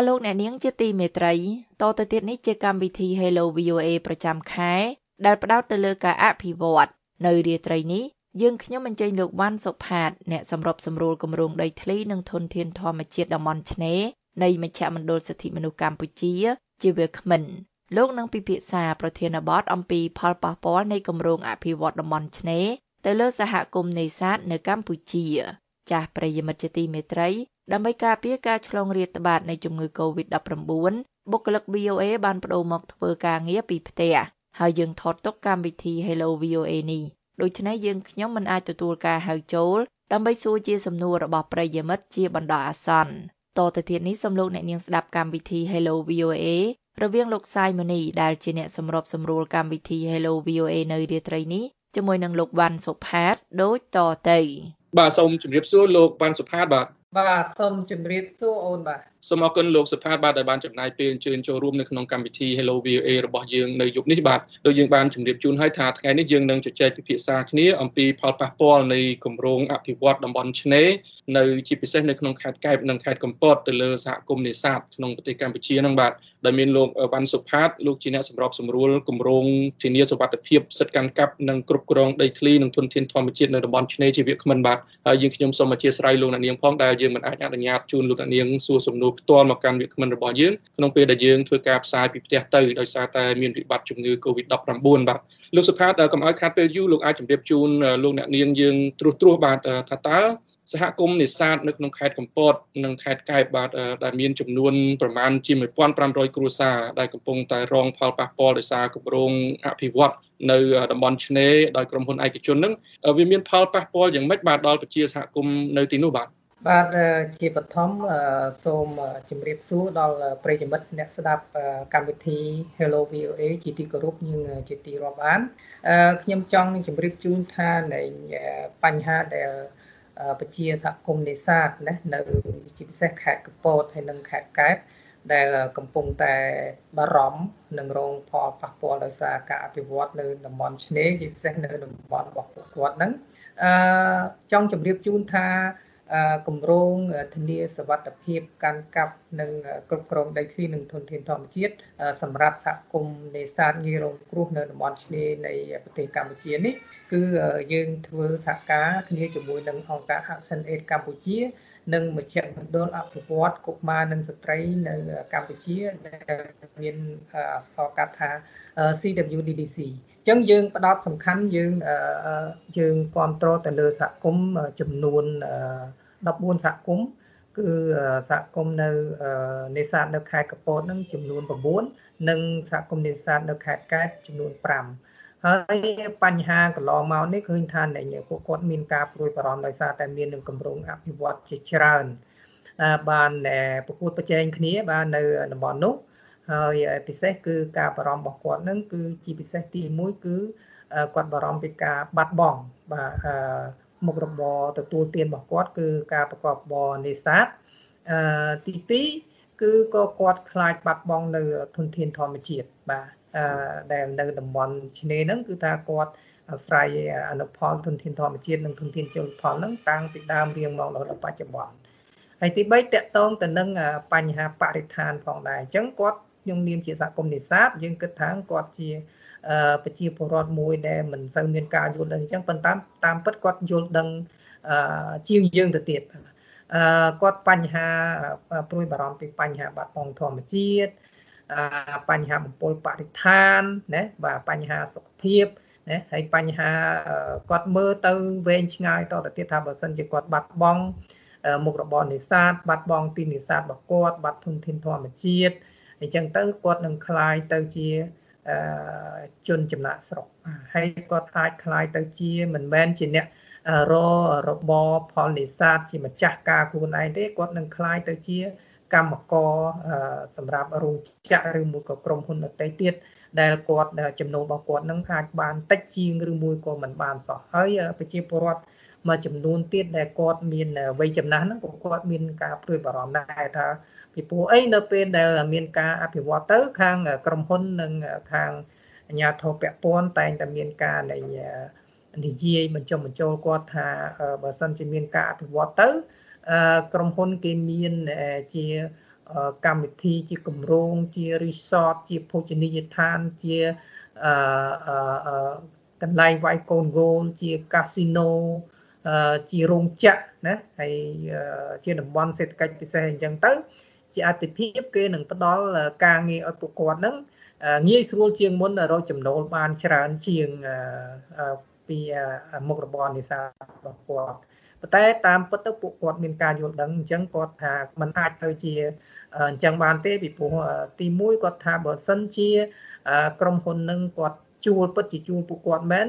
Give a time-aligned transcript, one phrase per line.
[0.00, 1.34] អស់លោកអ្នកនាងជាទីមេត្រី
[1.82, 4.74] តទៅទៀតនេះជាកម្មវិធី Hello VOA ប្រចាំខែ
[5.26, 6.90] ដែលផ្ដោតទៅលើការអភិវឌ្ឍ
[7.26, 8.04] នៅរាត្រីនេះ
[8.40, 14.00] យើងខ្ញុំអញ្ជើញលោកវ៉ាន់សុផាតអ្នកសម្របសម្រួលគម្រោងដីធ្លីនិងធនធានធម្មជាតិតំបន់ឆ្នេរ
[14.42, 16.34] នៃមជ្ឈមណ្ឌលសិទ្ធិមនុស្សកម្ពុជា
[16.82, 17.42] ជាវាគ្មិន
[17.96, 22.66] លោកនឹងពិភាក្សាប្រធានបទអំពីផលប៉ះពាល់នៃគម្រោងអភិវឌ្ឍតំបន់ឆ្នេរ
[23.04, 25.26] ទៅលើសហគមន៍នេសាទនៅកម្ពុជា
[25.90, 27.28] ចាស់ប្រិយមិត្តជាទីមេត្រី
[27.72, 30.94] ដើម្បីការពារការឆ្លងរាតត្បាតនៃជំងឺ Covid-19
[31.30, 34.16] បុគ្គលិក VOA បានបដូរមកធ្វើការងារពីផ្ទះ
[34.58, 37.04] ហើយយើងថតទុកកម្មវិធី Hello VOA នេះ
[37.40, 39.78] ដូច្នេះយើងខ្ញុំមិនអាចទទួលការហៅចូល
[40.12, 43.14] ដើម្បីសួរជាសំណួររបស់ប្រិយមិត្តជាបណ្ដោះអាសន្ន
[43.58, 46.46] តទៅទៀតនេះសូមលោកអ្នកនាងស្ដាប់កម្មវិធី Hello VOA
[47.02, 51.64] រវាងលោកសាយមូនីដែលជាអ្នកសម្របសម្រួលកម្មវិធី Hello VOA នៅរាត្រីនេះ
[51.96, 53.98] ជាមួយនឹងលោកវ៉ាន់សុផាតដូចត
[54.30, 54.40] ទៅ
[54.98, 70.88] បាទសូមជម្រាបសួរលោកវ៉ាន់សុផាតបាទ បាទសូមជម្រាបសួរអូនបាទ សូមអរគុណលោកសុផាតបាទដែលបានចំណាយពេលអញ្ជើញចូលរួមនៅក្នុងកម្មវិធី Hello VOA របស់យើងនៅយប់នេះបាទដូចយើងបានជម្រាបជូនហើយថាថ្ងៃនេះយើងនឹងជជែកពិភាក្សាគ្នាអំពីផលប៉ះពាល់នៃគម្រោងអភិវឌ្ឍតំបន់ឆ្នេរ
[71.38, 76.12] នៅជាពិសេសនៅក្នុងខេត្តកែបនិងខេត្តកំពតទៅលើសហគមន៍នេសាទក្នុងប្រទេសកម្ពុជាហ្នឹងបាទ
[76.44, 79.44] ដែលមានលោកវ៉ាន់សុផាតលោកជាអ្នកសម្របសម្រួលគម្រោង
[79.82, 94.52] ធានាសុវត្ថិភាពសិទ្ធិកាន់កាប់និងគ្រប់គ្រងដីធ្លីនិងធនធានធម្មជាតិនៅតំបន់ឆ្នេរជាវាគ្មិនបាទហើយយើងខ្ញុំសូមអធិស្ឋានលោកអ្នកនាងផងដែលយើងមិនអាចអនុញ្ញាតជូនលោកអ្នកនាងសួរសំណួរផ្ទាល់មកកាន់វាគ្មិនរបស់យើងក្នុងពេលដែលយើងធ្វើការផ្សាយពីផ្ទះទៅដោយសារតែមានវិបត្តិជំងឺ Covid-19
[95.08, 95.18] បាទ
[95.56, 97.68] លោកសុផាតកុំឲ្យខាតពេលយូរលោកអាចជម្រាបជូន
[98.02, 99.58] លោកអ្នកនាងយើងត្រួសត្រាសបាទ
[99.90, 100.20] ថាតើ
[100.72, 103.68] សហគមន៍នេសាទនៅក្នុងខេត្តកំពតនិងខេត្តកែបបាទ
[104.04, 105.52] ដែលមានចំនួនប្រមាណជា
[105.94, 109.32] 1500គ្រួសារដែលកំពុងតែរងផលប៉ះពាល់ដោយសារគម្រោង
[109.66, 110.14] អភិវឌ្ឍ
[110.50, 110.58] នៅ
[110.92, 112.72] តំបន់ឆ្នេរដោយក្រុមហ៊ុនឯកជននឹង
[113.18, 116.28] វាមានផលប៉ះពាល់យ៉ាងម៉េចបាទដល់ប្រជាសហគមន៍នៅទីនោះបាទ
[116.68, 116.86] បាទ
[117.40, 117.90] ជាបឋម
[118.64, 118.88] សូម
[119.30, 121.44] ជម្រាបសួរដល់ប្រិយមិត្តអ្នកស្ដាប់
[121.94, 122.40] កម្មវិធី
[122.78, 125.40] Hello VOA ជាទីគោរពនិងជាទីរាប់អាន
[126.22, 128.02] ខ្ញុំចង់ជម្រាបជូនថានៃ
[128.84, 129.50] បញ្ហាដែល
[130.40, 132.20] ប្រជាសហគមន៍នេសាទណានៅ
[132.76, 134.76] ជាពិសេសខេត្តកពតហើយនិងខេត្តកែប
[135.32, 135.46] ដែល
[135.76, 136.36] កំពុងតែ
[136.98, 137.42] បារម្ភ
[137.78, 143.12] នឹងរងផលប៉ះពាល់ដោយសារការអភិវឌ្ឍនៅតំបន់ឆ្នេរជាពិសេសនៅតំបន់របស់ពួកគាត់ហ្នឹង
[143.62, 143.70] អឺ
[144.52, 145.48] ចង់ជម្រាបជូនថា
[146.48, 146.94] គម្រោង
[147.34, 149.50] ធានាសវត្ថភាពកាន់កាប់និង
[149.90, 151.74] គ្រប់គ្រងដីធ្លីនិងធនធានធម្មជាតិ
[152.22, 155.52] សម្រាប់សហគមន៍នេសាទងាយរងគ្រោះនៅតំបន់ឆ្នេរនៃ
[155.84, 156.74] ប្រទេសកម្ពុជានេះ
[157.12, 157.22] គឺ
[157.72, 161.38] យើងធ្វើសហការគ្នាជាមួយនឹងអង្គការ Action Aid កម្ពុជា
[161.94, 164.94] និងមជ្ឈមណ្ឌលអភិវឌ្ឍកុមារនិងស្ត្រីនៅ
[165.32, 166.42] កម្ពុជាដែល
[166.80, 166.96] មាន
[167.32, 168.30] អក្សរកាត់ថា
[169.00, 169.78] CWDDC
[170.18, 171.72] អញ្ចឹងយើងផ្ដោតសំខាន់យើង
[172.78, 174.48] យើងគ្រប់គ្រងទៅលើសហគមន៍
[174.80, 175.24] ចំនួន
[176.26, 177.06] 14សហគមន៍
[177.58, 177.68] គឺ
[178.30, 178.90] សហគមន៍នៅ
[179.78, 181.42] នេសាទនៅខេត្តកពតនឹងចំនួន
[181.84, 185.78] 9និងសហគមន៍នេសាទនៅខេត្តកែបចំនួន5ហើយ
[186.24, 187.82] បញ្ហាកន្លងមកនេះឃើញថា
[188.28, 192.04] ពួកគាត់មានការព្រួយបារម្ភដោយសារតែមាននឹងគម្រោងអភិវឌ្ឍជាច្រើន
[193.10, 193.32] បាន
[193.86, 195.94] ប្រកួតប្រជែងគ្នាបាននៅតំបន់នោះ
[196.52, 196.74] ហើយ
[197.08, 200.36] ពិសេសគឺការបារម្ភរបស់គាត់នឹងគឺជាពិសេសទី1គឺ
[201.14, 202.60] គាត់បារម្ភពីការបាត់បង់
[202.92, 203.12] បាទ
[204.06, 207.46] មុខរបរទទួលទានរបស់គាត់គឺការប្រកបរបរនេសាទ
[208.10, 211.42] អឺទី2គឺក៏គាត់ខ្លាចបាត់បង់នៅ
[211.76, 213.44] ធនធានធម្មជាតិបាទអឺ
[213.92, 216.12] ដែលនៅតំបន់ឆ្នេរហ្នឹងគឺថាគាត់
[216.66, 216.88] ស្រ័យ
[217.30, 221.74] អនុផលធនធានធម្មជាតិនិងធនធានជលផលហ្នឹងតាំងពីដើមរៀងមករហូតដល់បច្ចុប្បន្ន
[222.40, 223.68] ហើយទី3តកតងទៅនឹង
[224.12, 228.90] បញ្ហាបរិស្ថានផងដែរអញ្ចឹងគាត់ខ្ញុំនាមជាសហគមន៍នេសាទយើងគិតថាគាត់ជា
[229.83, 232.71] ប្រជាពលរដ្ឋមួយដែលមិនសូវមានការយល់ដឹងអញ្ចឹងប៉ុន្តែ
[233.05, 234.07] តាមពិតគាត់យល់ដឹង
[235.29, 236.01] ជាងយើងទៅទៀត
[236.75, 237.87] អឺគាត់បញ្ហា
[238.69, 240.91] ព្រួយបារម្ភពីបញ្ហាបាត់បង់ធម្មជាតិ
[242.09, 243.61] បញ្ហាបំពុលបរិស្ថាន
[243.95, 245.45] ណាបាទបញ្ហាសុខភាព
[245.91, 246.71] ណាហើយបញ្ហា
[247.49, 248.13] គាត់មើលទៅ
[248.47, 250.83] វែងឆ្ងាយតទៅទៀតថាបើសិនជាគាត់បាត់បង់
[251.65, 255.55] មុខរបរនេសាទបាត់បង់ទីនេសាទរបស់គាត់បាត់ធនធានធម្មជាតិ
[256.01, 257.89] អញ្ចឹងទៅគាត់នឹងคลายទៅជា
[259.47, 260.27] ជនចំណាក់ស្រុក
[260.73, 263.25] ហើយគាត់អាចคลายទៅជាមិនមែនជាអ្នក
[263.91, 263.93] រ
[264.49, 268.39] របរផលនេសាទជាម្ចាស់ការខ្លួនឯងទេគាត់នឹងคลายទៅជា
[268.93, 269.55] កម្មករ
[270.37, 270.95] សម្រាប់រោង
[271.31, 272.93] ចក្រឬមួយក៏ក្រុមហ៊ុនដទៃទៀត
[273.39, 277.69] ដែលគាត់ចំណូលរបស់គាត់នឹងអាចបានតិចជាងឬមួយក៏មិនបានសោះហើយ
[277.99, 278.61] ប្រជាពលរដ្ឋ
[279.07, 280.67] មួយចំនួនទៀតដែលគាត់មាន
[280.99, 283.67] វ័យចំណាស់ហ្នឹងក៏គាត់មានការព្រួយបារម្ភដែរថា
[284.14, 286.96] ពីព្រោះអីនៅពេលដែលមានការអភិវឌ្ឍទៅខាង
[287.26, 287.92] ក្រុមហ៊ុននិង
[288.32, 288.52] ខាង
[289.08, 291.18] អាជ្ញាធរពាក់ព័ន្ធតែងតែមានការនៃ
[292.26, 293.88] និយាយបញ្ចុះបញ្ចូលគាត់ថា
[294.42, 295.88] បើសិនជាមានការអភិវឌ្ឍទៅ
[296.94, 297.94] ក្រុមហ៊ុនគេមាន
[298.54, 298.66] ជា
[299.66, 303.58] កម្មវិធីជាគម្រោងជា resort ជាភោជនីយដ្ឋានជា
[304.24, 305.52] អឺ
[306.02, 308.30] កន្លែងវាយកូនហ្គោលជា casino
[309.50, 310.94] ជារោងចក្រណាហើយ
[311.84, 313.52] ជាតំបន់សេដ្ឋកិច្ចពិសេសអញ្ចឹងទៅ
[314.14, 315.64] ជាអតិភិបគេនឹងផ្ដល់
[316.04, 317.16] ការងារឲ្យពួកគាត់ហ្នឹង
[317.88, 320.48] ងាយស្រួលជាងមុនរកចំណូលបានច្រើនជាង
[321.88, 321.98] ពី
[322.68, 324.38] មុខរបរនេសាទរបស់គាត់
[324.80, 328.74] ប៉ុន្តែតាមពិតទៅពួកគាត់មានការយល់ដឹងអញ្ចឹងគាត់ថាมันអាចទៅជា
[329.50, 330.52] អញ្ចឹងបានទេពីព្រោះ
[331.00, 332.50] ទី1គាត់ថាបើសិនជា
[333.40, 336.06] ក្រុមហ៊ុននឹងគាត់ជួលពិតជាជួលពួកគាត់មែន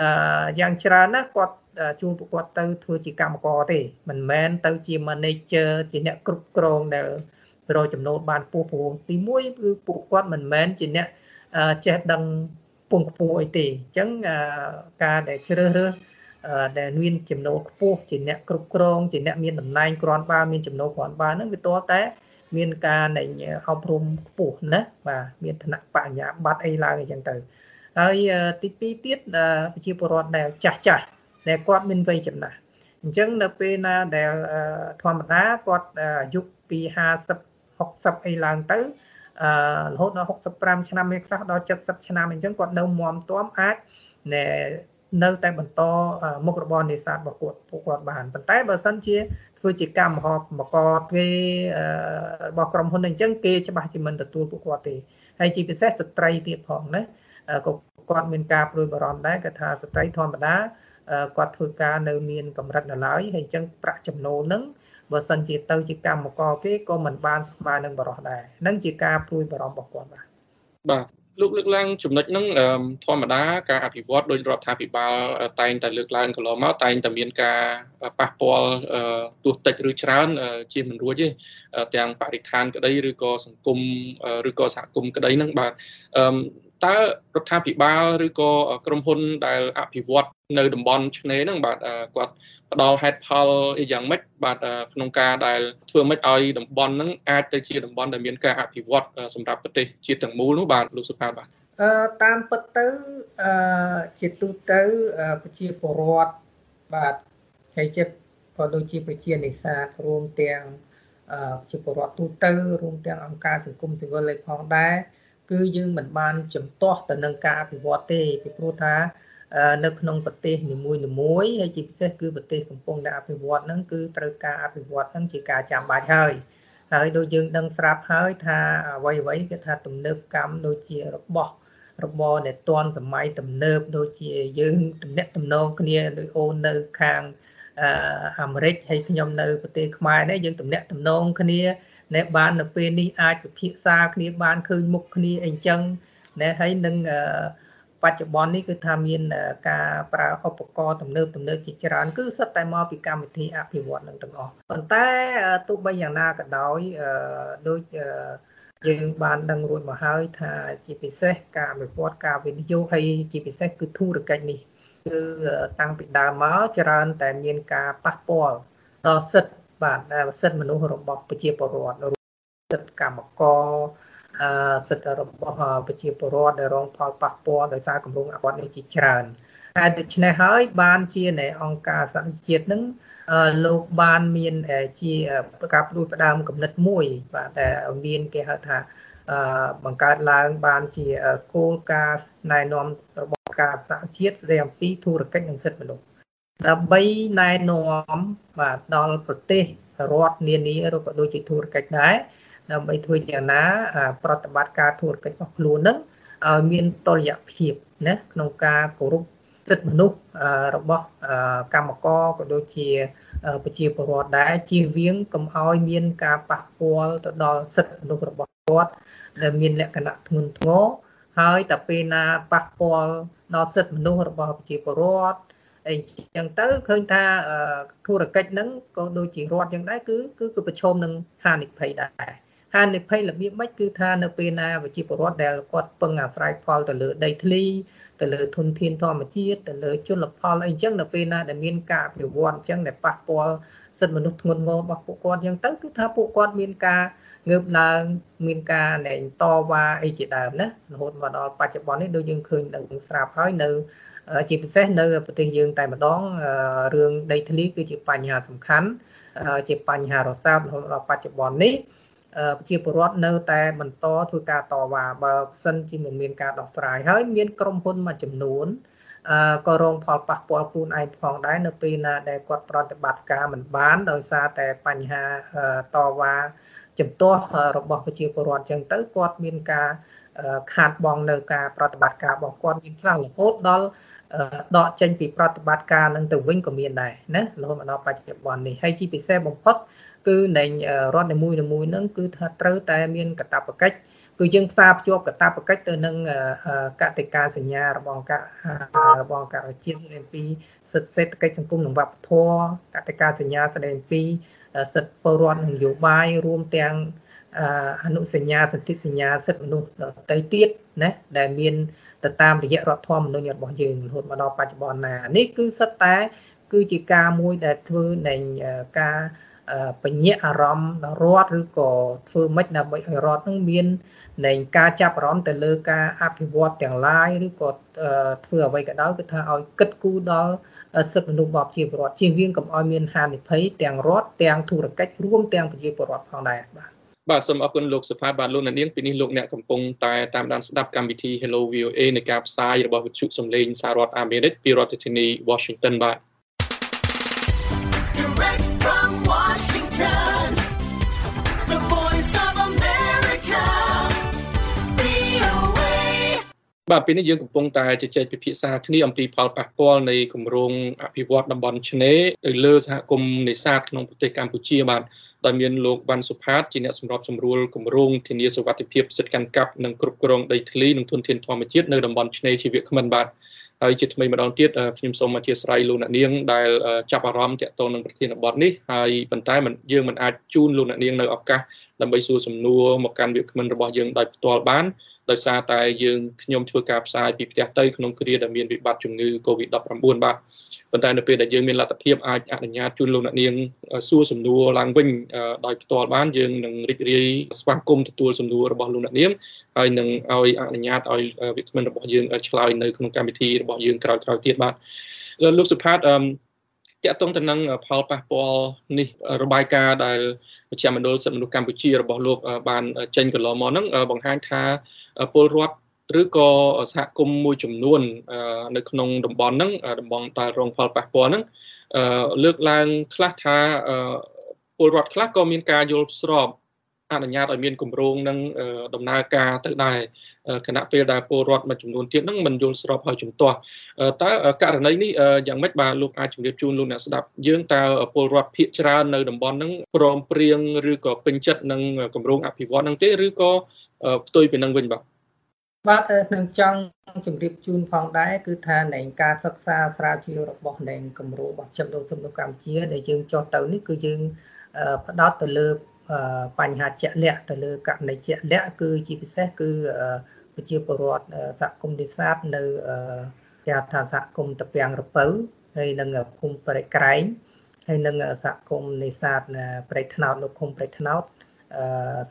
[0.00, 1.54] អឺយ៉ាងច្រើនណាស់គាត់
[2.00, 7.06] ជួលពួកគាត់ទៅធ្វើជាកម្មករទេមិនមែនទៅជា manager ជាអ្នកគ្រប់គ្រងដែល
[7.74, 11.06] រកចំណូលបានពោះព្រោះទី1គឺពួកគាត់មិនមែនជាអ្នក
[11.86, 12.22] ចេះដឹង
[12.90, 14.08] ពងខ្ពស់អីទេអញ្ចឹង
[15.04, 15.92] ការដែលជ្រើសរើស
[16.78, 22.00] ដែលមានចំណូលខ្ពស់ជាអ្នកគ្រប់គ្រងជាអ្នកមានតំណែងគ្រាន់បើមានចំណូលគ្រាន់បើហ្នឹងវាតតែ
[22.56, 23.24] មានការនៃ
[23.68, 27.34] អប់រំខ្ពស់ណាបាទមានឋានៈបញ្ញាបត្រអីឡើងអញ្ចឹងទៅ
[27.98, 28.16] ហើយ
[28.62, 29.18] ទី2ទៀត
[29.74, 31.04] ប្រជាពលរដ្ឋដែលចាស់ចាស់
[31.48, 32.56] ដែលគាត់មានវ័យចំណាស់
[33.02, 34.30] អញ្ចឹងនៅពេលណាដែល
[35.02, 36.80] ធម្មតាគាត់អាយុពី
[37.48, 38.78] 50 60អីឡើងទៅ
[39.42, 39.50] អឺ
[39.92, 43.76] រហូតដល់65ឆ្នាំមានខ្លះដល់70ឆ្នាំអញ្ចឹងគាត់នៅមមទាំអាច
[44.34, 44.46] ណែ
[45.22, 45.80] នៅតែបន្ត
[46.46, 49.16] មុខរបរនេសាទរបស់គាត់ពួកគាត់បានប៉ុន្តែបើសិនជា
[49.58, 50.76] ធ្វើជាកម្មហបមក
[51.12, 51.26] គេ
[52.48, 54.94] របស់ក្រុមហ៊ុនអញ្ចឹងគេច្បាស់ជាមិនទទួលពួកគាត់ទេ
[55.40, 57.02] ហើយជាពិសេសស្ត្រីទៀតផងណា
[57.66, 57.72] ក៏
[58.10, 60.54] គាត់មានការព្រួយបារម្ភដែរគាត់ថាស្ត្រីធម្មតា
[61.36, 64.62] គាត់ធ្វើការនៅមានកម្រិតនៅឡើយហើយអញ្ចឹងប្រាក់ចំណូលនឹង
[65.12, 70.24] បើសិនជាទៅជាកម្មករគេក៏មិនបានស្មើនឹងបរិះដែរនឹងជាការព្រួយបារម្ភរបស់គាត់បាទ
[70.90, 71.06] បាទ
[71.40, 72.46] លោកលើកឡើងចំណុចហ្នឹង
[73.04, 75.14] ធម្មតាការអភិវឌ្ឍដោយរដ្ឋាភិបាល
[75.60, 77.60] តែងតែលើកឡើងកន្លងមកតែងតែមានការ
[78.18, 78.70] ប៉ះពាល់
[79.44, 80.28] ទោះតិចឬច្រើន
[80.72, 81.28] ជាមិនរួចទេ
[81.96, 83.78] ទាំងបរិស្ថានក្តីឬក៏សង្គម
[84.50, 85.72] ឬក៏សហគមន៍ក្តីហ្នឹងបាទ
[86.84, 88.52] តើរដ្ឋាភិបាលឬក៏
[88.86, 90.28] ក្រុមហ៊ុនដែលអភិវឌ្ឍ
[90.58, 91.78] នៅតំបន់ឆ្នេរហ្នឹងបាទ
[92.16, 92.32] គាត់
[92.72, 93.48] ផ្ដល់ហេតុផល
[93.78, 94.56] អីយ៉ាងម៉េចបាទ
[94.92, 95.60] ក្នុងការដែល
[95.90, 101.48] ធ្វើម៉េចឲ្យតំបន់ហ្នឹងអាចទៅជាតំបន់ដែលមានការអភិវឌ្ឍសម្រាប់ប្រទេសជាតិទាំងមូលនោះបាទលោកសុផាតបាទ
[101.82, 101.90] អឺ
[102.22, 102.86] តាមពិតទៅ
[103.42, 104.82] អឺជាទូទៅ
[105.42, 106.34] ប្រជាពលរដ្ឋ
[106.94, 107.14] បាទ
[107.76, 108.14] ហើយចិត្ត
[108.58, 110.62] ក៏ដូចជាប្រជានេសាទរួមទាំង
[111.60, 112.50] ប្រជាពលរដ្ឋទូទៅ
[112.82, 114.94] រួមទាំងអង្គការសង្គមស៊ីវិលឯផងដែរ
[115.50, 118.94] គឺយើងមិនបានចំទាស់ទៅនឹងការអភិវឌ្ឍទេពីព្រោះថា
[119.84, 126.32] នៅក្នុងប្រទេសនីមួយនីមួយហើយជាពិសេសគឺប្រទេសកំពុងតែអភិវឌ្ឍហ្នឹងគឺត្រូវការអភិវឌ្ឍហ្នឹងជាការចាំបាច់ហើយ
[126.92, 128.58] ហើយដូចយើងដឹងស្រាប់ហើយថា
[128.96, 131.52] អ្វីអ្វីគេថាទំនើបកម្មដូចជារបស់
[132.04, 137.22] របរដែលទាន់សម័យទំនើបដូចជាយើងតំណាក់តំណងគ្នាដោយអូននៅខាង
[138.40, 141.60] អាមេរិកហើយខ្ញុំនៅប្រទេសខ្មែរនេះយើងតំណាក់តំណងគ្នា
[142.14, 145.80] ណែបាននៅពេលនេះអាចពិភាក្សាគ្នាបានឃើញមុខគ្នាអីចឹង
[146.40, 146.96] ណែហើយនឹង
[148.02, 149.22] បច្ចុប្បន្ននេះគឺថាមាន
[149.68, 155.06] ការប្រើឧបករណ៍ទំនើបទំនើបជាច្រើនគឺសិតតែមកពីកម្មវិធីអភិវឌ្ឍនឹងទាំងអស់ប៉ុន្តែ
[155.68, 156.80] ទោះបីយ៉ាងណាក៏ដោយ
[157.68, 157.80] ដូច
[158.88, 160.52] យើងបានដឹងរួចមកហើយថា
[160.84, 164.60] ជាពិសេសការអភិវឌ្ឍការវិនិយោគហើយជាពិសេសគឺធុរកិច្ចនេះ
[165.06, 165.18] គឺ
[165.80, 168.56] តាំងពីដើមមកច្រើនតែមានការប៉ះពាល់
[169.06, 169.98] ដល់សិទ្ធិ បាទ
[170.40, 171.98] សិទ្ធិមនុស្សរបស់ប្រជាពលរដ្ឋ
[172.72, 173.68] សិទ្ធិកម្មករ
[174.40, 174.50] អឺ
[174.88, 179.24] សិទ្ធិរបស់ប្រជាពលរដ្ឋដែលរងផលប៉ះពាល់ដោយសារគម្រោងអភិវឌ្ឍនេះជាច្រើន
[179.78, 182.82] ហើយដូច្នេះហើយបានជានៃអង្គការសហជាតិនឹង
[183.64, 184.54] លោកបានមាន
[185.00, 185.14] ជា
[185.74, 187.68] ការព្រួយផ្ដើមគំនិតមួយ បាទតែ
[188.06, 188.78] មានគេហៅថា
[189.84, 191.06] បង្កើតឡើងបានជា
[191.54, 192.86] គោលការណ៍ណែនាំ
[193.20, 196.04] របស់ការសហជាតិស្ដីអំពីធុរកិច្ចនិងសិទ្ធិមនុស្ស
[196.68, 197.00] ដើម្បី
[197.40, 198.18] ណែនាំ
[198.58, 199.64] បាទដល់ប្រទេស
[200.10, 202.14] រដ្ឋនានាឬក៏ដូចជាធុរកិច្ចដែរ
[202.72, 203.62] ដើម្បីធ្វើយ៉ាងណា
[204.24, 205.98] ប្រតិបត្តិការធុរកិច្ចរបស់ខ្លួននឹង
[206.48, 207.72] ឲ្យមានតុល្យភាព
[208.06, 209.22] ណាក្នុងការគោរព
[209.68, 210.16] សិទ្ធិមនុស្ស
[210.76, 211.04] របស់
[211.74, 212.88] កម្មករក៏ដូចជា
[213.64, 218.90] ប្រជាពលរដ្ឋដែរជៀសវាងកុំឲ្យមានការប៉ះពាល់ទៅដល់សិទ្ធិមនុស្សរបស់គាត់
[219.42, 220.84] ដែលមានលក្ខណៈធ្ងន់ធ្ងរ
[221.38, 223.12] ហើយតែពេលណាប៉ះពាល់
[223.54, 225.38] ដល់សិទ្ធិមនុស្សរបស់ប្រជាពលរដ្ឋ
[225.88, 225.94] អី
[226.36, 227.22] ចឹងទៅឃើញថា
[228.06, 231.12] ធុរកិច្ចហ្នឹងក៏ដូចជារដ្ឋចឹងដែរគឺគឺគឺប្រឈមនឹង
[231.44, 232.32] ហានិភ័យដែរ
[232.74, 237.64] ហានិភ័យរបៀបម៉េចគឺថានៅពេលណាប្រជាពលរដ្ឋដែលគាត់ពឹងអាស្រ័យផលទៅលើដីធ្លី
[238.20, 243.54] ទៅលើធនធានធម្មជាតិទៅលើជលផលអីចឹងនៅពេលណាដែលមានការអភិវឌ្ឍអញ្ចឹងដែលប៉ះពាល់
[243.98, 247.02] សិទ្ធិមនុស្សធ្ងន់ធ្ងររបស់ពួកគាត់អញ្ចឹងទៅគឺថាពួកគាត់មានការ
[247.50, 248.00] ងើបឡើង
[248.46, 253.70] មានការណែតវ៉ាអីជាដើមណារហូតមកដល់បច្ចុប្បន្ននេះដូចយើងឃើញនឹងស្រាប់ហើយនៅ
[254.48, 256.20] ជាពិសេសនៅប្រទេសយើងតែម្ដង
[256.94, 258.88] រឿងដីធ្លីគឺជាបញ្ហាសំខាន់
[259.68, 261.74] ជាបញ្ហារសើបរហូតដល់បច្ចុប្បន្ននេះ
[262.58, 268.66] ប្រជាពលរដ្ឋនៅតែបន្តធ្វើការតវ៉ាបើសិនជាមិនមានការដោះស្រាយហើយមានក្រុមហ៊ុនមួយចំនួន
[269.68, 275.24] ក៏រងផលប៉ះពាល់ខ្លួនឯងផងដែរនៅពេលណាដែលគាត់ប្រតិបត្តិការមិនបានដោយសារតែបញ្ហា
[275.94, 276.34] តវ៉ា
[276.98, 277.42] ចំទាស់
[277.76, 279.88] របស់ប្រជាពលរដ្ឋចឹងទៅគាត់មានការ
[280.74, 283.86] ខាតបង់នៅការប្រតិបត្តិការរបស់គាត់មានខ្លះរហូតដល់
[284.76, 289.76] ដកចេញពីប្រតិបត្តិការនឹងទៅវិញក៏មានដែរណារហូតមកដល់បច្ចុប្បន្ននេះហើយជាពិសេសបំផុត
[290.28, 290.64] គឺនៃ
[291.14, 293.96] រដ្ឋនីមួយៗហ្នឹងគឺថាត្រូវតែមានកាតព្វកិច្ច
[294.38, 296.16] គឺយើងផ្សារភ្ជាប់កតាបកិច្ចទៅនឹង
[297.00, 298.32] កតិកាសញ្ញារបស់អង្គ
[299.20, 300.42] របស់អង្គជាតិស្ដីពី
[300.92, 302.56] សិទ្ធិសេដ្ឋកិច្ចសង្គមនិងវប្បធម៌
[302.94, 304.22] កតិកាសញ្ញាស្ដីពី
[304.94, 306.94] សិទ្ធិពលរដ្ឋនយោបាយរួមទាំង
[308.04, 310.68] អនុសញ្ញាសន្ធិសញ្ញាសិទ្ធិមនុស្សដទៃទៀត
[311.02, 311.74] ណាដែលមាន
[312.24, 316.16] ទៅតាមរយៈរដ្ឋធម្មនុញ្ញរបស់យើងរហូតមកដល់បច្ចុប្បន្នណានេះគឺសិតតែ
[316.72, 318.34] គឺជាការមួយដែលធ្វើនៃ
[319.00, 319.18] ការ
[320.04, 321.90] បញ្ញាអារម្មណ៍ដល់រដ្ឋឬក៏
[322.28, 323.86] ធ្វើម៉េចដើម្បីឲ្យរដ្ឋនឹងមាន
[324.46, 327.70] នៃការចាប់អារម្មណ៍ទៅលើការអភិវឌ្ឍទាំងឡាយឬក៏
[328.46, 330.52] ធ្វើអ្វីក៏ដោយគឺថាឲ្យគិតគូរដល់
[331.12, 336.90] សិទ្ធិមនុស្សរបស់ប្រជាពលរដ្ឋជៀសវាងកុំឲ្យមានហានិភ័យទាំងរដ្ឋទាំងធុរកិច្ចរួមទាំងប្រជាពលរដ្ឋផងដែរបាទ
[337.30, 346.18] បាទសូមអរគុណលោកសុផាតបាទលោកនាងពីនេះលោកអ្នកកំពុងតែតាមដានស្ដាប់កម្មវិធី Hello VOA នៃការផ្សាយរបស់វិទ្យុសំឡេងសហរដ្ឋអាមេរិកពីរដ្ឋធានី Washington បាទ
[356.90, 365.02] បាទពេលនេះយើងកំពុងតែជជែកពិភាក្សាគ្នាអំពីផលប៉ះពាល់នៃគម្រោងអភិវឌ្ឍតំបន់ឆ្នេរទៅលើសហគមន៍នេសាទក្នុងប្រទេសកម្ពុជាបាទ
[365.46, 373.26] ដោយមានលោកវ៉ាន់សុផាតជាអ្នកសម្របសម្រួលគម្រោងធានាសុវត្ថិភាពសិទ្ធិកាន់កាប់និងគ្រប់គ្រងដីធ្លីនិងធនធានធម្មជាតិនៅតំបន់ឆ្នេរជីវៈខ្មិនបាទ
[373.82, 376.68] ហើយជាថ្មីម្ដងទៀតខ្ញុំសូមអធិស្ឋានលោកអ្នកនាងដែល
[377.12, 381.60] ចាប់អារម្មណ៍ទាក់ទងនឹងប្រធានបទនេះហើយប៉ុន្តែមិនយើងមិនអាចជូនលោកអ្នកនាងនៅឱកាស
[382.00, 384.84] ដើម្បីសួរសំណួរមកកាន់វាគ្មិនរបស់យើងដោយផ្ទាល់បាន
[385.30, 389.74] ដោយសារតែយើងខ្ញុំធ្វើការផ្សាយពីផ្ទះទៅក្នុងគ្រាដែលមានវិបត្តិជំងឺ Covid-19
[390.24, 390.36] បាទ
[390.92, 393.54] ប៉ុន្តែនៅពេលដែលយើងមានលទ្ធភាពអាចអនុញ្ញាតជូនលោកអ្នកនាង
[394.08, 395.08] សួរសំណួរឡើងវិញ
[395.66, 397.26] ដោយផ្ទាល់បានយើងនឹងរីករាយ
[397.60, 399.30] ស្វាគមន៍ទទួលសំណួររបស់លោកអ្នកនាង
[399.76, 401.22] ហើយនឹងឲ្យអនុញ្ញាតឲ្យ
[401.56, 404.74] វិក្កាមរបស់យើងឆ្លើយនៅក្នុងកម្មវិធីរបស់យើងក្រោយៗទៀតបាទ
[405.58, 408.62] លោកសុផាតអឺតកតងទៅនឹងផលប៉ះពាល់
[408.98, 409.08] នេះ
[409.42, 410.18] របាយការណ៍ដែល
[410.70, 412.38] មជ្ឈមណ្ឌលសិទ្ធិមនុស្សកម្ពុជារបស់លោក
[412.68, 412.84] បាន
[413.16, 414.62] ចេញកន្លងមកហ្នឹងបង្ហាញថា
[415.34, 415.76] ពលរដ្ឋ
[416.20, 416.50] ឬក៏
[416.92, 418.00] សហគមន៍មួយចំនួន
[418.76, 421.42] នៅក្នុងតំបន់ហ្នឹងតំបន់ដែលរងផលប៉ះពាល់ហ្នឹង
[422.44, 423.56] លើកឡើងខ្លះថា
[424.78, 426.48] ពលរដ្ឋខ្លះក៏មានការយល់ស្រប
[427.12, 428.38] អនុញ្ញាតឲ្យមានគម្រោងនឹង
[428.94, 429.98] ដំណើរការទៅដែរ
[430.66, 433.56] គណៈពេលដែលពលរដ្ឋមួយចំនួនទៀតហ្នឹងមិនយល់ស្របហើយជំទាស់
[434.22, 434.30] តើ
[434.62, 435.10] ករណីនេះ
[435.48, 437.82] យ៉ាងម៉េចបាទលោកអាចជម្រាបជូនលោកអ្នកស្ដាប់យើងតើ
[438.14, 440.60] ពលរដ្ឋភាគច្រើននៅតំបន់ហ្នឹងព្រមព្រៀង
[440.92, 441.82] ឬក៏ពេញចិត្តនឹង
[442.14, 443.52] គម្រោងអភិវឌ្ឍន៍ហ្នឹងទេឬក៏
[444.26, 445.02] ផ្ទុយពីនឹងវិញបាទ
[445.88, 446.02] បាទ
[446.34, 446.80] នឹងចង់
[447.26, 454.20] ជម្រាបជូនផងដែរគឺថានៃការសិក្សាស្រាវជ្រាវរបស់នៃគម្រោងរបស់ចំនួនសំណុំកម្ពុជាដែលយើងចោះទៅនេះគឺយើង
[455.06, 455.68] ផ្ដោតទៅលើ
[456.60, 459.70] បញ្ហាជាក់លាក់ទៅលើករណីជាក់លាក់គឺជាពិសេសគឺ
[460.54, 461.26] ប្រជាពលរដ្ឋ
[461.60, 462.62] សហគមន៍នេសាទនៅ
[463.64, 465.26] គេហៅថាសហគមន៍តពាំងរពៅ
[465.76, 466.08] ហើយនឹង
[466.38, 467.22] ភូមិព្រៃក្រែង
[467.88, 469.40] ហើយនឹងសហគមន៍នេសាទ
[469.90, 471.22] ព្រៃថ្នោតនៅឃុំព្រៃថ្នោត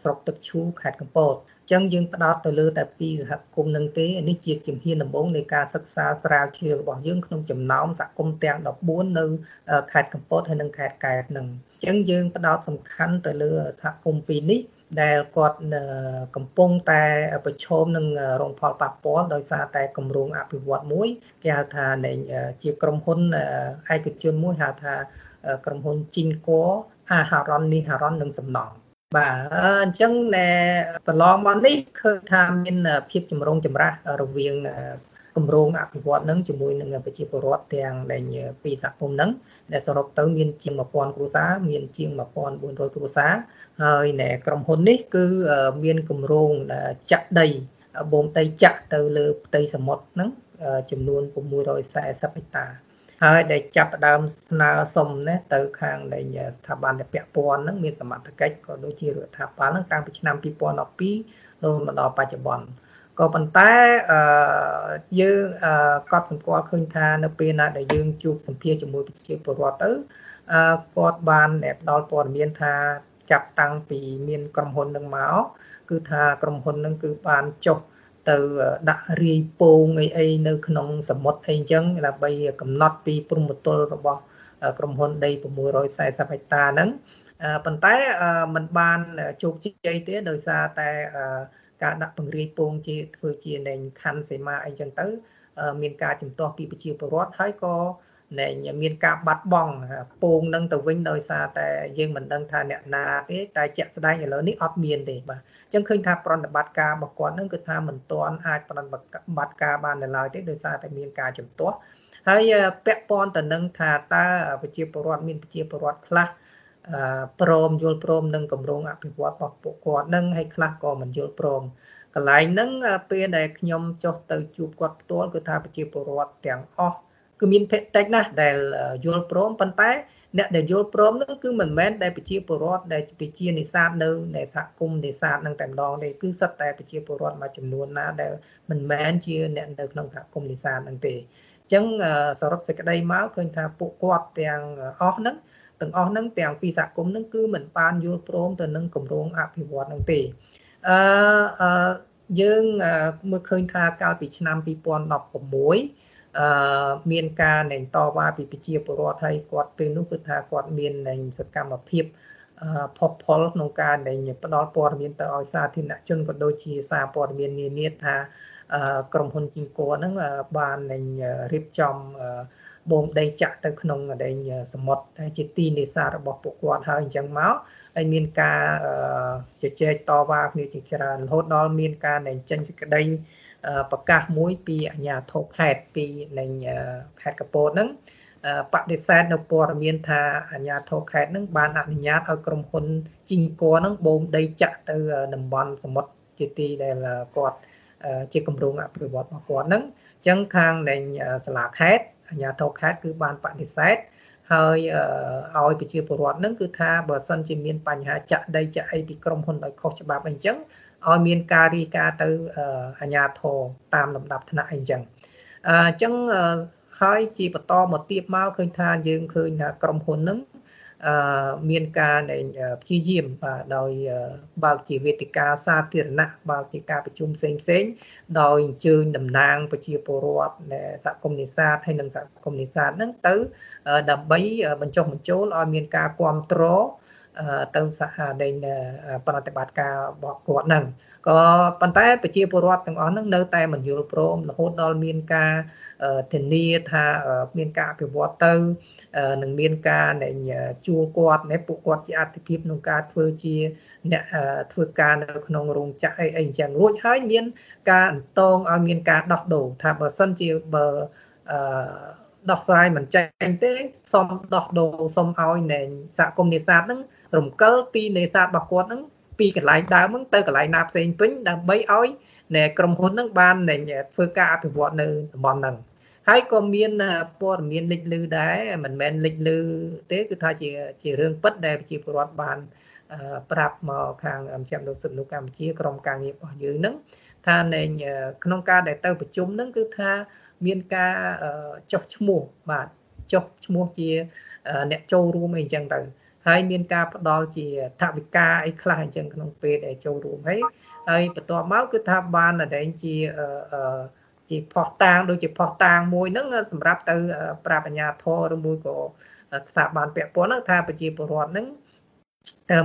[0.01, 9.25] ស្រុកទឹកឈូខេត្តកំពតអញ្ចឹងយើងផ្ដោតទៅលើតែពីសហគមន៍នឹងទេនេះជាជំហានដំបូងនៃការសិក្សាស្រាវជ្រាវរបស់យើងក្នុងចំណោមសហគមន៍ទាំង14នៅ
[9.91, 13.51] ខេត្តកំពតហើយនិងខេត្តកែបនឹងអញ្ចឹងយើងផ្ដោតសំខាន់ទៅលើ
[13.81, 14.61] សហគមន៍ពីរនេះ
[15.01, 15.57] ដែលគាត់
[16.35, 17.03] កំពុងតែ
[17.45, 18.05] ប្រឈមនឹង
[18.41, 21.07] រងផលប៉ះពាល់ដោយសារតែគម្រោងអភិវឌ្ឍមួយ
[21.43, 21.85] គេហៅថា
[22.63, 23.19] ជាក្រុមហ៊ុន
[23.93, 24.93] ឯកជនមួយហៅថា
[25.65, 26.49] ក្រុមហ៊ុនជីនក
[27.11, 28.75] អាហារ៉ុននេះហារ៉ុននិងសំណង់
[29.15, 29.35] បាទ
[29.83, 30.47] អញ្ចឹងតែ
[31.07, 32.77] កន្លងមកនេះឃើញថាមាន
[33.09, 33.91] ភាពចម្រូងចម្រាស
[34.21, 34.55] រវាង
[35.37, 38.21] គម្រោងអភិវឌ្ឍនឹងជាមួយនឹងប្រជាពលរដ្ឋទាំងដែល
[38.63, 39.31] ពីសហគមន៍នឹង
[39.71, 42.09] ដែលសរុបទៅមានជាង1000គ្រួសារមានជាង
[42.53, 43.33] 1400គ្រួសារ
[43.83, 45.25] ហើយនៅក្រុមហ៊ុននេះគឺ
[45.83, 46.51] មានគម្រោង
[47.11, 47.47] ចាក់ដី
[48.11, 50.29] បូមដីចាក់ទៅលើផ្ទៃសមុទ្រហ្នឹង
[50.91, 51.21] ចំនួន
[51.73, 52.65] 640ហិកតា
[53.23, 56.19] ហើយដែលចាប់ផ្ដើមស្នើសុំណាទៅខាងនៃ
[56.57, 62.65] ស្ថាប័នដែលពាក់ព័ន្ធហ្នឹងមានសមត្ថកិច្ចក៏ដូចជារដ្ឋាភិបាលហ្នឹងតាំងពីឆ្នាំ2012រហូតមកដល់បច្ចុប្បន្ន
[63.19, 63.71] ក៏ប៉ុន្តែ
[64.11, 64.19] អឺ
[65.19, 65.43] យើង
[66.11, 69.91] កត់សម្គាល់ឃើញថានៅពេលណាដែលយើងជួបសម្ភារជាមួយប្រជាពលរដ្ឋទៅ
[70.53, 71.49] អឺគាត់បាន
[71.81, 72.73] ផ្ដល់ព័ត៌មានថា
[73.31, 75.35] ចាប់តាំងពីមានក្រុមហ៊ុននឹងមក
[75.89, 77.79] គឺថាក្រុមហ៊ុននឹងគឺបានចុះ
[78.29, 78.37] ទៅ
[78.89, 84.21] ដាក់រាយពងអីអីនៅក្នុងសមុទ្រអីចឹងដើម្បីកំណត់ពីព្រំប្រទល់របស់
[84.79, 85.29] ក្រុមហ៊ុនដី
[85.81, 86.89] 640ហិកតាហ្នឹង
[87.65, 87.95] ប៉ុន្តែ
[88.55, 88.99] มันបាន
[89.43, 90.89] ជោគជ័យទេដោយសារតែ
[91.83, 95.07] ការដាក់ពង្រាយពងជាធ្វើជានៃខណ្ឌសេមាអីចឹងទៅ
[95.81, 97.75] មានការជំទាស់ពីប្រជាពលរដ្ឋហើយក៏
[98.39, 98.47] នៃ
[98.81, 99.73] មានការបាត់បង់
[100.21, 108.89] ពងនឹងទៅវិញដោយសារតែយើងមិនដឹងថាអ្នកណាទេតែជាក់ស្ដែងឥឡូវនេះអត់មានទេបាទអញ្ចឹងឃើញថាប្រតិបត្តិការរបស់គាត់នឹងគឺថាមិនទាន់អាចប្រតិ
[109.37, 111.75] បត្តិការបាននៅឡើយទេដោយសារតែមានការជំទាស់
[112.27, 112.53] ហើយ
[112.85, 114.25] ពាក់ព័ន្ធទៅនឹងថាតើ
[114.61, 116.27] ប្រជាពលរដ្ឋមានប្រជាពលរដ្ឋខ្លះ
[117.41, 121.63] ព្រមយល់ព្រមនឹងគម្រោងអភិវឌ្ឍរបស់ពួកគាត់នឹងហើយខ្លះក៏មិនយល់ព្រម
[122.15, 122.69] កន្លែងហ្នឹង
[123.09, 126.97] ពេលដែលខ្ញុំចុះទៅជួបគាត់ផ្ទាល់គឺថាប្រជាពលរដ្ឋទាំងអស់
[127.43, 128.55] គឺមានភេតិចណាស់ដែល
[129.05, 129.91] យល់ព្រមប៉ុន្តែ
[130.37, 133.03] អ្នកដែលយល់ព្រមនោះគឺមិនមែនដែលប្រជាពលរដ្ឋដែល
[133.39, 138.33] ជានេសាទនៅในសហគមន៍នេសាទនឹងតែម្ដងទេគឺសិតតែប្រជាពលរដ្ឋមួយចំនួនណាដែល
[138.69, 141.85] មិនមែនជាអ្នកនៅក្នុងសហគមន៍នេសាទនឹងទេអញ្ចឹង
[142.41, 144.61] សរុបសេចក្តីមកឃើញថាពួកគាត់ទាំង
[145.01, 145.35] អស់ហ្នឹង
[145.81, 150.19] ទាំងអស់ហ្នឹងទាំងពីសហគមន៍ហ្នឹងគឺមិនបានយល់ព្រមទៅនឹងគម្រោងអភិវឌ្ឍហ្នឹងទេ
[150.89, 151.69] អឺ
[152.41, 152.63] យើង
[153.31, 162.05] មើលឃើញថាកាលពីឆ្នាំ2016 អឺមានការណែតវ៉ាពីប្រជាពលរដ្ឋហើយគាត់ពេលនោះគឺថាគាត់មាននៃសកម្មភាព
[162.97, 164.13] ផុសផុលក្នុងការនៃ
[164.43, 168.15] ផ្ដល់ព័ត៌មានទៅឲ្យសាធារណជនក៏ដូចជាសារព័ត៌មាននានាថា
[169.13, 170.13] ក្រុមហ៊ុនជីងក័រហ្នឹង
[170.57, 170.97] បាននៃ
[171.53, 171.95] រៀបចំ
[172.91, 174.35] បូមដីចាក់ទៅក្នុងដែង
[174.73, 177.55] សមុទ្រដែលជាទីនេសាទរបស់ពួកគាត់ហើយអញ្ចឹងមក
[177.95, 178.61] ហើយមានការ
[179.61, 183.01] ជជែកតវ៉ាគ្នាជាច្រើនរហូតដល់មានការនៃចេញសេចក្តី
[183.91, 186.05] ប្រកាសមួយពីអាជ្ញាធរខេត្តពី
[186.39, 186.45] នៃ
[187.21, 187.89] ខេត្តកពតហ្នឹង
[188.73, 192.85] បដិសេធនៅព័ត៌មានថាអាជ្ញាធរខេត្តហ្នឹងបានអនុញ្ញាតឲ្យក្រុមហ៊ុន
[193.29, 194.97] ជីងក័រហ្នឹងបូមដីចាក់ទៅ
[195.35, 196.97] តំបន់សមុទ្រជាទីដែល
[197.37, 197.57] គាត់
[198.33, 200.95] ជាគម្រោងអភិវឌ្ឍរបស់គាត់ហ្នឹងអញ្ចឹងខាងនៃ
[201.45, 203.97] សាលាខេត្តអាជ្ញាធរខេត្តគឺបានបដិសេធ
[204.51, 204.77] ហើយ
[205.55, 210.57] ឲ្យប្រជាពលរដ្ឋហ្នឹងគឺថាបើសិនជាមានបញ្ហាចាក់ដីចាក់អីពីក្រុមហ៊ុនដោយខុសច្បាប់អីចឹង
[211.07, 212.29] ឲ្យមានការរីកាទៅ
[212.99, 213.57] អាជ្ញាធរ
[213.95, 215.01] តាមលំដាប់ថ្នាក់អីចឹង
[215.69, 216.13] អញ្ចឹង
[217.01, 220.52] ហើយជាបន្តមកទៀតមកឃើញថាយើងឃើញថាក្រុមហ៊ុនហ្នឹងអឺ
[221.69, 222.19] មានការ
[222.81, 223.91] ព្យាយាមបាទដោយ
[224.63, 227.83] បើកជាវេទិកាសាធារណៈបើកជាការប្រជុំផ្សេងផ្សេង
[228.41, 230.55] ដោយអញ្ជើញតំណាងប្រជាពលរដ្ឋ
[231.03, 233.35] សហគមន៍នេសាទហើយនិងសហគមន៍នេសាទហ្នឹងទៅ
[234.11, 234.39] ដើម្បី
[234.81, 236.85] បញ្ចុះបញ្ចូលឲ្យមានការគ្រប់គ្រង
[237.75, 238.55] ទៅសហដែន
[239.27, 240.85] ប្រតិបត្តិការរបស់គាត់ហ្នឹង
[241.27, 241.39] ក៏
[241.81, 245.53] ប៉ុន្តែប្រជាពលរដ្ឋទាំងអស់ហ្នឹងនៅតែមិនយល់ព្រមរហូតដល់មានការ
[246.33, 247.05] ធានាថា
[247.57, 248.53] មានការអភិវឌ្ឍទៅ
[249.41, 250.09] នឹងមានការ
[250.87, 253.55] ជួលគាត់ណែពួកគាត់ជាអតិភិបក្នុងការធ្វើជា
[254.11, 254.23] អ្នក
[254.73, 257.45] ធ្វើការនៅក្នុងរោងចក្រអីអីអញ្ចឹងរួចហើយមាន
[257.91, 260.87] ការអន្តងឲ្យមានការដោះដូរថាបើសិនជាបើ
[261.51, 261.59] អឺ
[262.51, 263.71] ដោះស្រាយមិនចាញ់ទេ
[264.13, 265.81] សុំដោះដូរសុំឲ្យនៃ
[266.17, 266.99] សហគមន៍នេសាទហ្នឹង
[267.37, 269.01] រំកិលទីនេសាទរបស់គាត់ហ្នឹង
[269.39, 272.07] ពីកន្លែងដើមហ្នឹងទៅកន្លែងណាផ្សេងពេញដើម្បីឲ្យ
[272.55, 273.75] នៃក្រុមហ៊ុនហ្នឹងបាននៃ
[274.13, 275.75] ធ្វើការអភិវឌ្ឍនៅតំបន់ហ្នឹង
[276.29, 276.91] ហើយក៏មាន
[277.41, 279.57] ព័ត៌មានលេចលឺដែរមិនមែនលេចលឺ
[280.11, 282.57] ទេគឺថាជាជារឿងពិតដែលប្រជាពលរដ្ឋបាន
[283.51, 286.95] ប្រាប់មកខាងមជ្ឈមណ្ឌលសិទ្ធិមនុស្សកម្ពុជាក្រមការងាររបស់យើងហ្នឹង
[287.47, 287.81] ថានៅ
[288.43, 290.11] ក្នុងការដែលទៅប្រជុំហ្នឹងគឺថា
[290.65, 291.13] មានការ
[291.93, 292.87] ចុះឈ្មោះបាទ
[293.33, 294.09] ចុះឈ្មោះជា
[294.91, 295.99] អ្នកចូលរួមអីចឹងទៅ
[296.47, 297.67] ហើយមានការផ្ដល់ជា
[298.01, 300.61] ថវិកាអីខ្លះអញ្ចឹងក្នុងពេលដែលចូលរួមហើយ
[301.09, 303.15] ហើយបន្ទាប់មកគឺថាបានតែជា
[304.49, 307.15] ជាផោះតាងដូចជាផោះតាងមួយហ្នឹងសម្រាប់ទៅ
[307.65, 308.95] ប្រាប់អាជ្ញាធរឬមួយក៏
[309.69, 311.67] ស្ថាប័នពាក់ព័ន្ធហ្នឹងថាប្រជាពលរដ្ឋហ្នឹង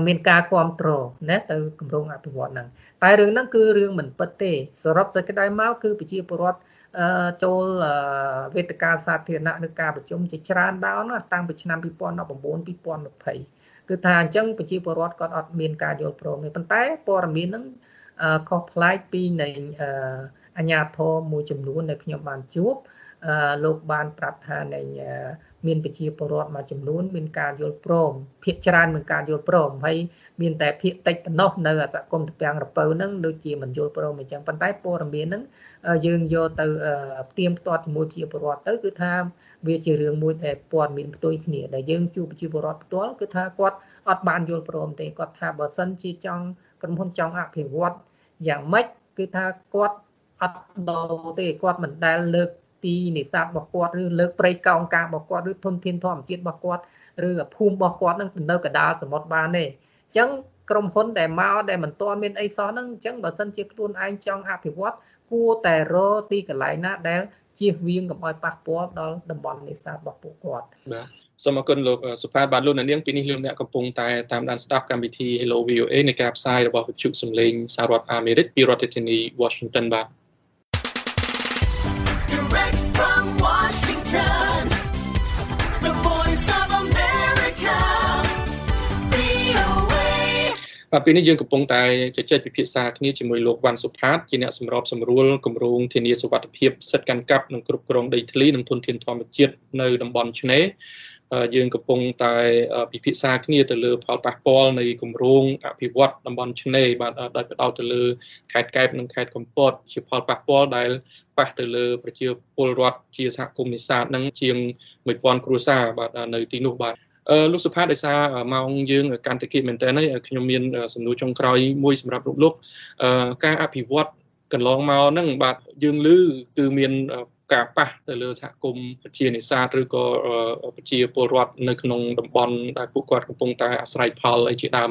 [0.07, 2.67] មានការគ្រប់គ្រងណាទៅគម្រោងអភិវឌ្ឍហ្នឹង
[3.03, 6.59] តែរឿងហ្នឹងគឺរឿងមិនពិតទេសរុបសេចក្តីមកគឺប្រជាពលរដ្ឋ
[7.43, 7.63] ចូល
[8.55, 17.65] វេទិកាសាធារណៈឬការប្រជុំជាច្រើនដងតាំងពីឆ្នាំ2019 2020គឺថាអញ្ចឹងប្រជាពលរដ្ឋគាត់អត់មានការយល់ព្រមទេប៉ុន្តែព័ត៌មានហ្នឹង
[18.49, 19.49] ខុសប្លែកពីនៃ
[20.59, 22.75] អាញាធរមួយចំនួនដែលខ្ញុំបានជួប
[23.65, 24.81] លោកបានប្រាប់ថានៃ
[25.67, 28.13] មានប្រជាពលរដ្ឋមួយចំនួនមានការយល់ព្រម
[28.45, 29.97] ភាគច្រើនមានការយល់ព្រមហើយ
[30.41, 35.43] មានតែភាគតិចប៉ុណ្ណោះនៅសហគមន៍តពាំងរពៅហ្នឹងដូចជាមិនយល់ព្រមអញ្ចឹងប៉ុន្តែព័ត៌មានហ្នឹង
[36.07, 36.67] យើងយកទៅ
[37.31, 39.13] ផ្ទៀងផ្ទាត់ជាមួយប្រជាពលរដ្ឋទៅគឺថា
[39.67, 43.77] វាជារឿងមួយដែលព័ត៌មានផ្ទុយគ្នាដែលយើងជួបប្រជាពលរដ្ឋផ្ទាល់គឺថាគាត់
[44.09, 46.45] អត់បានយល់ព្រមទេគាត់ថាបើសិនជាចង់
[46.83, 47.97] ក្រុមហ៊ុនចង់អភិវឌ្ឍ
[48.49, 48.87] យ៉ាងម៉េច
[49.19, 49.97] គឺថាគាត់
[50.43, 51.01] អត់ដោ
[51.39, 52.51] ទេគាត់មិនដែលលើក
[52.85, 56.83] ទីនេសាទរបស់គាត់ឬលើកព្រៃកោងកាងរបស់គាត់ឬធនធានធម្មជាតិរបស់គាត់
[57.29, 60.31] ឬភូមិរបស់គាត់នឹងទៅនៅកដាលសមុទ្របានទេអញ្ចឹង
[60.71, 64.95] ក្រុមហ៊ុនដែលមកដែលមិនទាន់មានអីសោះហ្នឹងអញ្ចឹងបើសិនជាខ្លួនឯងចង់អភិវឌ្ឍ
[65.31, 67.21] គួរតែរកទីកន្លែងណាដែល
[67.59, 71.07] ជៀសវាងកុំឲ្យប៉ះពាល់ដល់តំបន់នេសាទរបស់ពួកគាត់បាទ
[71.45, 80.07] សូមអរគុណលោកសុផាតបាទលោកនាងពីនេះលោកអ្នកកំពុងតែតាមដានស្ដាប់កម្មវិធី Hello VOA នៃការផ្សាយរបស់វិទ្យុសំឡេងសហរដ្ឋអាមេរិកពីរដ្ឋធានី Washington បាទ
[90.93, 91.83] បាទពេលនេះយើងកំពុងតែ
[92.17, 100.65] ជជែកពិភាក្សាគ្នាជាមួយលោកវ៉ាន់សុផាតជាអ្នកសម្របសម្រួលគម្រោងធានាសុវត្ថិភាពសិទ្ធិកាន់កាប់និងគ្រប់គ្រងដីធ្លីនិងធនធានធម្មជាតិនៅតំបន់ឆ្នេរ
[101.55, 102.37] យើងកំពុងតែ
[102.93, 108.05] ពិភាក្សាគ្នាទៅលើផលប៉ះពាល់នៃគម្រោងអភិវឌ្ឍតំបន់ឆ្នេរបាទដោយផ្ដោតទៅលើ
[108.53, 110.91] ខេត្តកែបនិងខេត្តកំពតជាផលប៉ះពាល់ដែល
[111.39, 114.57] ប៉ះទៅលើប្រជាពលរដ្ឋជាសហគមន៍នេសាទនឹងជាង
[115.07, 117.08] 1000គ្រួសារបាទនៅទីនោះបាទអឺ
[117.53, 118.19] លោកសុផាតដោយសារ
[118.53, 119.89] ម៉ោងយើងកាន់តែគិតមែនតើ
[120.27, 120.63] ខ្ញុំមាន
[120.95, 122.55] សំណួរចុងក្រោយមួយសម្រាប់លោកលោក
[123.03, 124.11] អឺការអភិវឌ្ឍ
[124.53, 126.09] កន្លងមកហ្នឹងបាទយើងឮ
[126.59, 126.93] គឺមាន
[127.53, 130.05] ការប៉ះទៅលើសហគមន៍ប្រជានេសាទឬក៏
[130.77, 134.91] ប្រជាពលរដ្ឋនៅក្នុងតំបន់ដែលពួកគាត់កំពុងតែអាស្រ័យផលអីជាដើម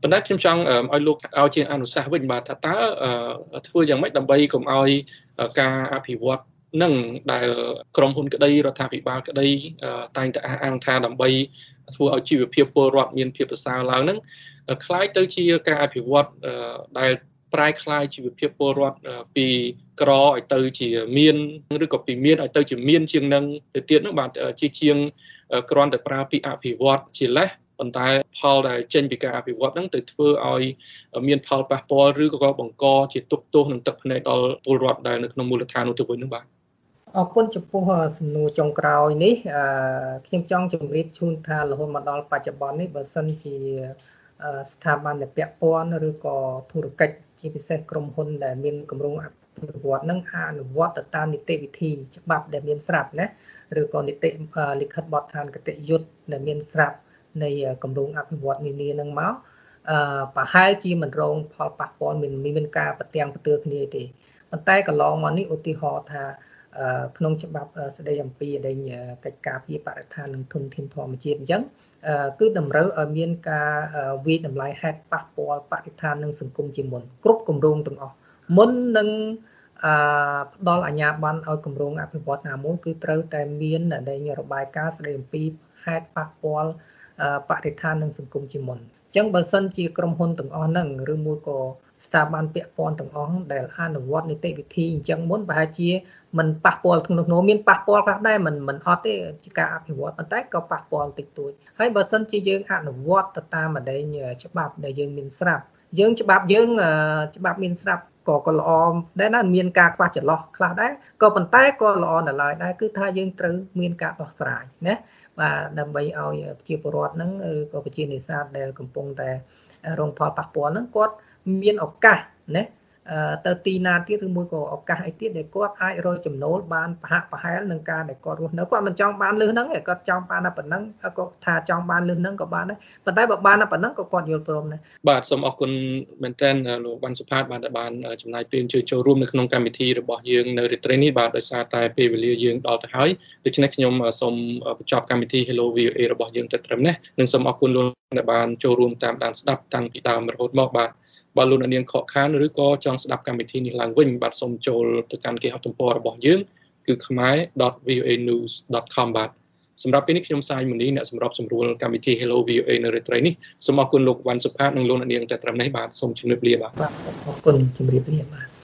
[0.00, 0.60] ប៉ុន្តែខ្ញុំចង់
[0.94, 2.76] ឲ្យលោកឲ្យជាអនុសាសន៍វិញបាទថាតើ
[3.68, 4.90] ធ្វើយ៉ាងម៉េចដើម្បីកុំឲ្យ
[5.60, 6.42] ការអភិវឌ្ឍ
[6.83, 6.93] នឹង
[7.31, 7.47] ដែល
[7.97, 9.47] ក្រមហ៊ុនក្តីរដ្ឋាភិបាលក្តី
[10.17, 11.29] តែងតែអះអាងថាដើម្បី
[11.95, 14.19] ធ្វើឲ្យជីវភាពពលរដ្ឋមានភាពប្រសើរឡើងហ្នឹង
[14.85, 16.29] คล้ายទៅជាការអភិវឌ្ឍ
[16.99, 17.11] ដែល
[17.53, 18.99] ប្រែคล้ายជីវភាពពលរដ្ឋ
[19.35, 19.47] ពី
[20.01, 21.35] ក្រឲ្យទៅជាមាន
[21.85, 23.43] ឬក៏ពីមានឲ្យទៅជាមានជាងនឹង
[23.75, 24.97] ទៅទៀតនោះបាទជាជាង
[25.71, 28.07] គ្រាន់តែប្រើពីអភិវឌ្ឍជាលេសប៉ុន្តែ
[28.39, 30.63] ផលដែលចេញពីការអភិវឌ្ឍហ្នឹងទៅធ្វើឲ្យ
[31.27, 36.45] មានផលប៉ះពាល់ឬក៏បង្កជាទុកទោសនិងទឹកភ្នែកដល់ពលរដ្ឋដែលនៅក្នុងមូលដ្ឋាននោះទៅវិញនោះបាទ
[37.18, 37.82] អរគុណចំពោះ
[38.18, 39.34] សំណួរចុងក្រោយនេះ
[40.26, 43.56] ខ្ញុំចង់ជម្រាបជូនថារហូតមកដល់បច្ចុប្បន្ននេះបើសិនជា
[44.72, 46.36] ស្ថាប័នដែលពាក់ព័ន្ធឬក៏
[46.72, 49.26] ធុរកិច្ចជាពិសេសក្រុមហ៊ុនដែលមានគម្រោងអ
[49.58, 53.26] ភិវឌ្ឍនឹងអនុវត្តទៅតាមនីតិវិធីច្បាប់ដែលមានស្រាប់ណា
[53.80, 54.30] ឬក៏នីតិ
[54.80, 56.96] លិខិតបទដ្ឋានគតិយុត្តដែលមានស្រាប់
[57.42, 57.50] នៃ
[57.82, 59.34] គម្រោងអភិវឌ្ឍនានានឹងមក
[59.90, 64.02] អឺប្រហែលជាមិនរងផលប៉ះពាល់មានមានការប្រទាំងប្រទើគ្នាទេ
[64.50, 66.24] ប៉ុន្តែកន្លងមកនេះឧទាហរណ៍ថា
[67.16, 68.78] ក្នុងច្បាប់ស្តីអំពីដែង
[69.24, 71.62] កិច្ចការពីបរិស្ថាននិងធនធានធម្មជាតិអញ្ចឹង
[72.40, 73.70] គឺតម្រូវឲ្យមានការ
[74.26, 78.14] វិយតម្លៃហេតុប៉ះពាល់បរិស្ថាននិងសង្គមជាមុនគ្រប់គម្រោងទាំងអស់
[78.56, 79.08] មុននឹង
[79.84, 83.80] អឺផ្ដល់អាជ្ញាប័ណ្ណឲ្យគម្រោងអភិវឌ្ឍណាមួយគឺត្រូវតែមាន
[84.10, 85.42] ដែងរបាយការណ៍ស្តីអំពី
[85.84, 86.70] ហេតុប៉ះពាល់
[87.50, 91.59] បរិស្ថាននិងសង្គមជាមុនអញ្ចឹងបើសិនជាក្រុមហ៊ុនទាំងអស់ហ្នឹងឬមួយក៏
[92.05, 95.89] ស្ថាប័នពាក់ព័ន្ធទាំងអស់ដែលអនុវត្តនីតិវិធីអញ្ចឹងមុនប្រហែលជា
[96.37, 99.13] มันប៉ះពាល់ក្នុងនោះមានប៉ះពាល់ខ្លះដែរมันมันអត់ទេ
[99.43, 104.01] ជាការអភិវឌ្ឍប៉ុន្តែក៏ប៉ះពាល់តិចតួចហើយបើសិនជាយើងអនុវត្តទៅតាមម្ដែង
[104.43, 105.63] ច្បាប់ដែលយើងមានស្រាប់
[105.99, 106.69] យើងច្បាប់យើង
[107.37, 108.71] ច្បាប់មានស្រាប់ក៏ក៏ល្អ
[109.19, 110.91] ដែរណាមានការខ្វះចន្លោះខ្លះដែរ
[111.21, 114.95] ក៏ប៉ុន្តែក៏ល្អនៅឡើយដែរគឺថាយើងត្រូវមានការដោះស្រាយណា
[115.38, 119.30] បាទដើម្បីឲ្យប្រជាពលរដ្ឋហ្នឹងឬក៏ប្រជានេសាទដែលកំពុងតែ
[119.98, 121.14] រងផលប៉ះពាល់ហ្នឹងគាត់
[121.62, 122.18] មានឱកាស
[122.56, 122.62] ណា
[123.46, 135.70] ទៅទីណាទៀតឬមួយក៏ឱកាសអីទៀតដែលគាត់អាចរកចំណូលបានប្រហាក់ប្រហែលនឹងការដែលគាត់រស់នៅគាត់មិនចង់បានលឺហ្នឹងទេគាត់ចង់បានតែប៉ុណ្ណឹងគាត់ថាចង់បានលឺហ្នឹងក៏បានដែរប៉ុន្តែបើបានតែប៉ុណ្ណឹងក៏គាត់យល់ព្រមដែរបាទសូមអរគុណ
[136.22, 137.92] មែនទែនលោកបានសុផាតបានបាន
[138.22, 143.10] ចំណាយពេលជួយចូលរួមនៅក្នុងកម្មវិធីរបស់យើងនៅរាត្រីនេះបាទដោយសារតែពេលវេលាយើងដល់ទៅហើយ
[143.46, 144.34] ដូច្នេះខ្ញុំសូម
[144.78, 150.90] បញ្ចប់កម្មវិធី Hello VOA របស់យើងទៅត្រឹមនេះនិងសូមអរគុណលោកដែលបានចូលរួមតាមដានស្ដាប់តាំងពីដើមរហូតមកបាទ
[151.36, 156.40] បើលោកអ្នកនាងខកខានឬក៏ចង់ស្ដាប់កម្មវិធីនេះឡើងវិញបាទសូមចូលទៅកាន់គេហទំព័ររបស់យើង
[156.86, 159.30] គឺ khmer.voanews.com បាទ
[159.82, 163.32] សម្រាប់ពេលនេះខ្ញុំសាយមនីអ្នកសម្របសម្រួលកម្មវិធី Hello VOA នៅរាត្រីនេះ
[163.66, 168.50] សូមអរគុណលោកវ៉ាន់សុផាតនិងលោកអ្នកនាងតែត្រឹមនេះបាទសូមជម្រាបលាបាទបាទសូមអរគុណជម្រាបលាបាទ